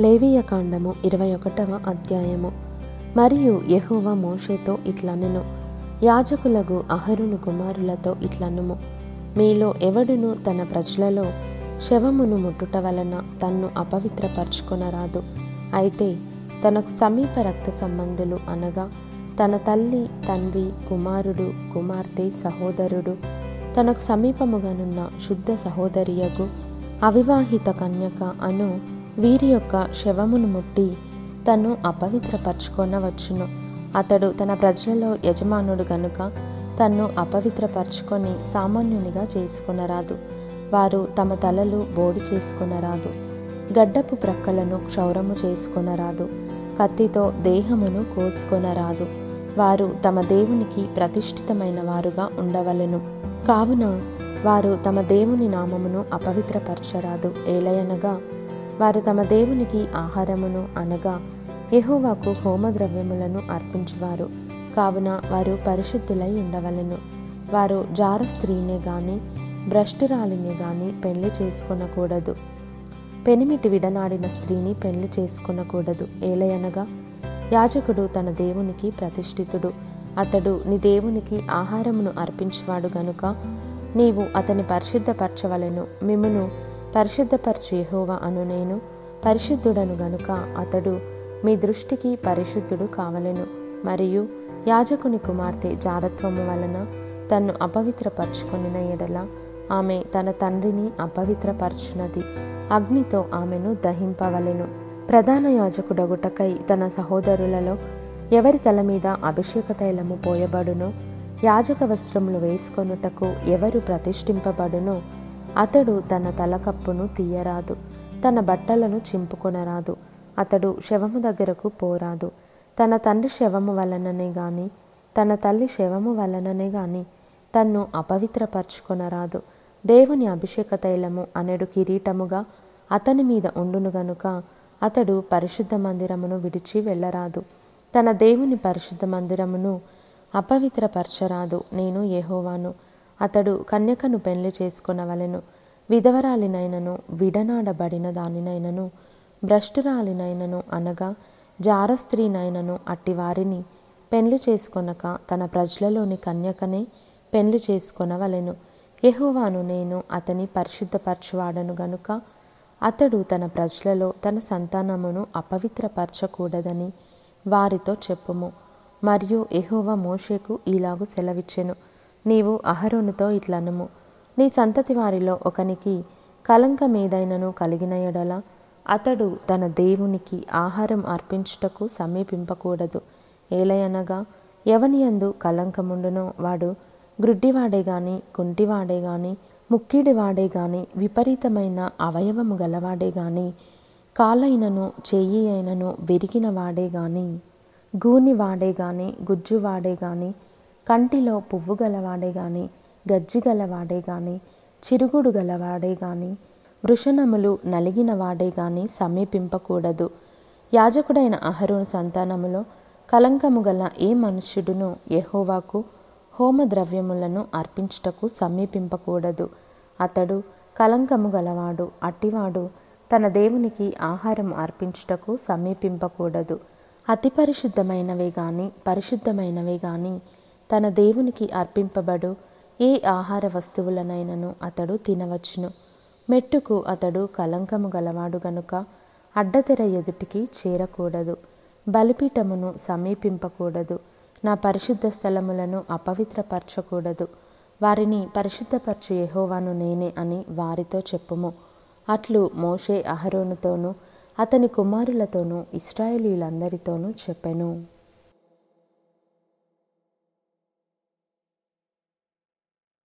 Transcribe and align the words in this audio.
లేవీయ 0.00 0.42
కాండము 0.42 0.94
ఇరవై 1.04 1.34
ఒకటవ 1.34 1.80
అధ్యాయము. 1.86 2.52
మరియు 3.16 3.62
యెహోవా 3.68 4.14
మోషేతో 4.14 4.78
ఇట్లనెను. 4.86 5.44
యాజకులకు 6.04 6.84
అహరును 6.90 7.36
కుమారులతో 7.36 8.16
ఇట్లనుము. 8.22 8.76
మీలో 9.36 9.74
ఎవడును 9.82 10.34
తన 10.34 10.62
ప్రజలలో 10.62 11.24
శవమును 11.80 12.36
ముట్టుట 12.36 12.76
వలన 12.76 13.22
తన్ను 13.42 13.70
అపవిత్రపరచుకొనరాదు. 13.76 15.22
అయితే 15.74 16.16
తనకు 16.68 16.90
సమీప 16.90 17.38
రక్త 17.38 17.70
సంబంధులు 17.70 18.38
అనగా 18.48 18.90
తన 19.44 19.56
తల్లి 19.56 20.06
తండ్రి 20.06 20.70
కుమారుడు 20.88 21.74
కుమార్తె 21.74 22.30
సహోదరుడు 22.30 23.16
తనకు 23.80 24.00
సమీపముగానున్న 24.00 25.08
శుద్ధ 25.28 25.54
సహోదరియగు 25.54 26.48
అవివాహిత 27.02 27.70
కన్యక 27.70 28.32
అను 28.42 28.93
వీరి 29.18 29.46
యొక్క 29.46 29.92
శవమును 29.92 30.46
ముట్టి 30.46 30.96
తను 31.52 31.76
అపవిత్రపరచుకొనవచ్చును. 31.86 33.48
అతడు 33.98 34.34
తన 34.42 34.54
ప్రజలలో 34.54 35.16
యజమానుడు 35.24 35.92
గనుక 35.92 36.32
తన్ను 36.80 37.10
అపవిత్రపరచుకొని 37.18 38.34
సామాన్యునిగా 38.44 39.26
చేసుకునరాదు. 39.36 40.18
వారు 40.72 41.08
తమ 41.18 41.34
తలలు 41.34 41.86
బోడి 41.96 42.20
చేసుకునరాదు. 42.34 43.08
గడ్డపు 43.78 44.14
ప్రక్కలను 44.14 44.78
క్షౌరము 44.78 45.36
చేసుకొనరాదు. 45.44 46.28
కత్తితో 46.82 47.30
దేహమును 47.30 48.14
కోసుకొనరాదు. 48.14 49.06
వారు 49.58 49.96
తమ 50.08 50.20
దేవునికి 50.20 50.82
ప్రతిష్ఠితమైన 50.82 51.80
వారుగా 51.80 52.28
ఉండవలెను. 52.38 53.00
కావున 53.46 54.00
వారు 54.44 54.78
తమ 54.86 55.00
దేవుని 55.00 55.48
నామమును 55.48 56.04
అపవిత్రపరచరాదు. 56.12 57.34
ఏలయనగా 57.48 58.20
వారు 58.80 59.00
తమ 59.00 59.22
దేవునికి 59.22 59.86
ఆహారమును 59.96 60.68
అనగా 60.76 61.20
యహోవాకు 61.72 62.32
హోమద్రవ్యములను 62.32 63.42
అర్పించువారు. 63.50 64.30
కావున 64.76 65.20
వారు 65.30 65.58
పరిశుద్ధులై 65.66 66.30
ఉండవలెను. 66.30 66.96
వారు 67.52 67.86
జార 67.92 68.22
స్త్రీనే 68.22 68.76
గాని 68.76 69.20
భ్రష్టురాలిని 69.68 70.48
గాని 70.48 71.00
పెళ్ళి 71.00 71.30
చేసుకొనకూడదు. 71.42 72.36
పెనిమిటి 73.26 73.68
విడనాడిన 73.68 74.28
స్త్రీని 74.28 74.74
పెళ్ళి 74.74 75.10
చేసుకొనకూడదు. 75.18 76.08
ఏలయనగా 76.24 76.86
యాజకుడు 77.52 78.06
తన 78.06 78.30
దేవునికి 78.30 78.90
ప్రతిష్ఠితుడు. 78.90 79.72
అతడు 80.18 80.62
నీ 80.66 80.78
దేవునికి 80.78 81.42
ఆహారమును 81.50 82.12
అర్పించువాడు 82.18 82.98
గనుక 82.98 83.36
నీవు 83.96 84.26
అతని 84.36 84.62
పరిశుద్ధపరచవలెను. 84.62 85.86
మిమ్మును 86.02 86.73
పరిశుద్ధపరచు 86.96 87.76
యెహోవా 87.76 88.18
అను 88.22 88.44
నేను 88.44 88.80
పరిశుద్ధుడను 89.24 89.94
గనుక 89.94 90.30
అతడు 90.58 91.00
మీ 91.44 91.56
దృష్టికి 91.56 92.16
పరిశుద్ధుడు 92.16 92.84
కావలెను. 92.84 93.46
మరియు 93.84 94.28
యాజకుని 94.68 95.18
కుమార్తె 95.18 95.74
జారత్వము 95.74 96.50
వలన 96.50 96.86
తన్ను 97.30 97.54
అపవిత్రపరచుకొనిన 97.62 98.76
ఎడల 98.76 99.26
ఆమె 99.72 100.04
తన 100.18 100.30
తండ్రిని 100.30 100.88
అపవిత్రపరచునది. 101.00 102.22
అగ్నితో 102.72 103.24
ఆమెను 103.34 103.76
దహింపవలెను. 103.84 104.68
ప్రధాన 105.08 105.46
యాజకుడగుటకై 105.46 106.56
తన 106.72 106.88
సహోదరులలో 106.88 107.76
ఎవరి 108.32 108.58
తల 108.58 108.80
మీద 108.80 109.06
అభిషేక 109.06 109.72
తైలము 109.72 110.18
పోయబడునో 110.26 110.92
యాజక 111.44 111.76
వస్త్రములు 111.82 112.38
వేసుకొనుటకు 112.38 113.26
ఎవరు 113.26 113.78
ప్రతిష్ఠింపబడునో 113.80 115.02
అతడు 115.56 116.02
తన 116.12 116.30
తలకప్పును 116.30 117.08
తీయరాదు 117.08 117.76
తన 118.28 118.40
బట్టలను 118.40 118.96
చింపుకొనరాదు. 118.96 119.96
అతడు 120.38 120.76
శవము 120.84 121.20
దగ్గరకు 121.20 121.68
పోరాదు. 121.68 122.30
తన 122.84 122.96
తండ్రి 122.96 123.28
శవము 123.28 123.76
వలననే 123.76 124.30
గాని 124.30 124.68
తన 125.22 125.34
తల్లి 125.34 125.66
శవము 125.66 126.14
వలననే 126.14 126.68
గాని 126.68 127.04
తన్ను 127.60 127.88
అపవిత్రపరచుకొనరాదు. 127.94 129.42
దేవుని 129.86 130.26
అభిషేక 130.26 130.74
తైలము 130.74 131.26
అనెడు 131.36 131.64
కిరీటముగా 131.64 132.44
అతని 132.92 133.22
మీద 133.22 133.42
ఉండును 133.56 133.90
గనుక 133.90 134.42
అతడు 134.82 135.24
పరిశుద్ధ 135.32 135.74
మందిరమును 135.74 136.38
విడిచి 136.38 136.80
వెళ్ళరాదు. 136.80 137.40
తన 137.98 138.12
దేవుని 138.12 138.56
పరిశుద్ధ 138.56 139.04
మందిరమును 139.04 139.80
అపవిత్రపరచరాదు. 140.34 141.64
నేను 141.72 142.02
ఏహోవాను 142.02 142.74
అతడు 143.20 143.64
కన్యకను 143.68 144.18
పెళ్ళి 144.18 144.52
చేసుకొనవలెను. 144.62 145.42
విధవరాలినైనను 145.90 146.98
విడనాడబడిన 147.10 148.10
దానినైనను 148.10 148.90
భ్రష్టురాలినైనను 149.44 150.62
అనగా 150.72 151.14
జారస్త్రీనైనను 151.60 152.78
అట్టివారిని 152.88 153.64
పెళ్ళి 154.12 154.40
చేసుకొనక 154.48 155.18
తన 155.30 155.44
ప్రజలలోని 155.44 156.16
కన్యకనే 156.16 156.86
పెళ్ళి 157.34 157.62
చేసుకొనవలెను. 157.70 158.56
ఎహోవాను 159.04 159.62
నేను 159.62 160.02
అతని 160.12 160.46
పరిశుద్ధపరచువాడను 160.46 161.76
గనుక 161.80 162.20
అతడు 162.82 163.22
తన 163.22 163.46
ప్రజలలో 163.46 164.14
తన 164.28 164.38
సంతానమును 164.38 165.26
అపవిత్రపరచకూడదని 165.36 166.92
వారితో 167.46 167.92
చెప్పుము. 167.92 168.52
మరియు 169.04 169.46
ఎహోవా 169.52 169.94
మోషేకు 169.94 170.58
ఈలాగు 170.68 171.04
సెలవిచ్చెను. 171.04 171.74
నీవు 172.26 172.60
అహరోనుతో 172.66 173.30
ఇట్లనము. 173.30 173.88
నీ 174.38 174.48
సంతతి 174.48 174.94
వారిలో 174.94 175.38
ఒకనికి 175.46 176.04
కలంకమేదైనను 176.44 177.52
కలిగిన 177.52 177.92
ఎడల 177.92 178.32
అతడు 178.86 179.36
తన 179.50 179.66
దేవునికి 179.66 180.44
ఆహారం 180.54 181.06
అర్పించుటకు 181.06 181.88
సమీపింపకూడదు. 181.88 183.00
ఏలయనగా 183.52 184.24
ఎవనియందు 184.66 185.34
కలంకముండునో 185.42 186.32
వాడు 186.40 186.70
గ్రుడ్డివాడే 187.18 187.82
గాని 187.82 188.22
కుంటివాడే 188.34 189.00
గాని 189.00 189.36
ముక్కిడివాడే 189.70 190.50
గాని 190.56 190.86
విపరీతమైన 190.96 191.90
అవయవము 192.00 192.54
గలవాడే 192.56 193.12
గాని 193.18 193.52
కాలైనను 194.16 194.92
చెయ్యి 195.06 195.50
అయినను 195.50 195.96
విరిగిన 196.00 196.50
వాడే 196.50 196.86
గాని 196.88 197.26
గూని 197.94 198.32
వాడే 198.32 198.74
గాని 198.80 199.14
గుజ్జు 199.30 199.56
వాడే 199.56 199.96
గాని 200.04 200.30
కంటిలో 200.88 201.40
పువ్వు 201.40 201.76
గలవాడే 201.82 202.32
గాని 202.32 202.68
గజ్జి 203.12 203.42
గలవాడే 203.48 204.04
గాని 204.10 204.40
చిరుగుడు 204.82 205.30
గలవాడే 205.30 205.98
గాని 206.04 206.36
వృషణములు 206.84 207.58
నలిగిన 207.66 208.14
వాడే 208.14 208.52
గాని 208.58 208.88
సమీపింపకూడదు. 208.88 210.10
యాజకుడైన 210.74 211.34
అహరోను 211.34 211.84
సంతానములో 211.84 212.64
కలంకము 213.10 213.60
గల 213.60 213.90
ఏ 213.98 214.14
మనుష్యుడును 214.14 214.96
యహోవాకు 215.10 215.84
హోమద్రవ్యములను 216.40 217.44
అర్పించుటకు 217.54 218.28
సమీపింపకూడదు. 218.28 219.48
అతడు 220.00 220.42
కలంకము 220.76 221.28
గలవాడు 221.28 221.88
అట్టివాడు 222.02 222.70
తన 223.16 223.28
దేవునికి 223.28 223.94
ఆహారం 224.02 224.54
అర్పించుటకు 224.54 225.36
సమీపింపకూడదు. 225.36 226.60
అతి 227.08 227.28
పరిశుద్ధమైనవే 227.28 228.32
గాని 228.38 228.70
పరిశుద్ధమైనవే 228.86 229.80
గాని 229.84 230.20
తన 230.76 230.88
దేవునికి 230.88 231.50
అర్పింపబడు 231.50 232.36
ఏ 232.80 233.00
ఆహార 233.08 233.50
వస్తువులనైనను 233.56 234.54
అతడు 234.62 234.96
తినవచ్చును. 234.96 235.70
మెట్టుకు 236.30 236.84
అతడు 236.88 237.28
కలంకము 237.36 237.90
గలవాడు 237.96 238.40
గనుక 238.46 238.84
అడ్డతెర 239.36 239.82
ఎదుటికి 239.82 240.44
చేరకూడదు. 240.44 241.36
బలిపీఠమును 241.88 242.74
సమీపింపకూడదు. 242.80 243.98
నా 244.44 244.54
పరిశుద్ధ 244.54 245.06
స్థలములను 245.06 245.84
అపవిత్రపరచకూడదు. 245.90 247.28
వారిని 247.82 248.28
పరిశుద్ధపరచు 248.36 249.16
ఎహోవాను 249.16 249.72
నేనే 249.72 250.12
అని 250.18 250.44
వారితో 250.50 250.98
చెప్పుము. 250.98 251.52
అట్లు 252.08 252.50
మోషే 252.54 253.02
అహరోనుతోనూ 253.02 253.94
అతని 254.38 254.68
కుమారులతోనూ 254.68 255.64
ఇస్రాయేలీలందరితోనూ 255.74 257.10
చెప్పెను. 257.10 257.93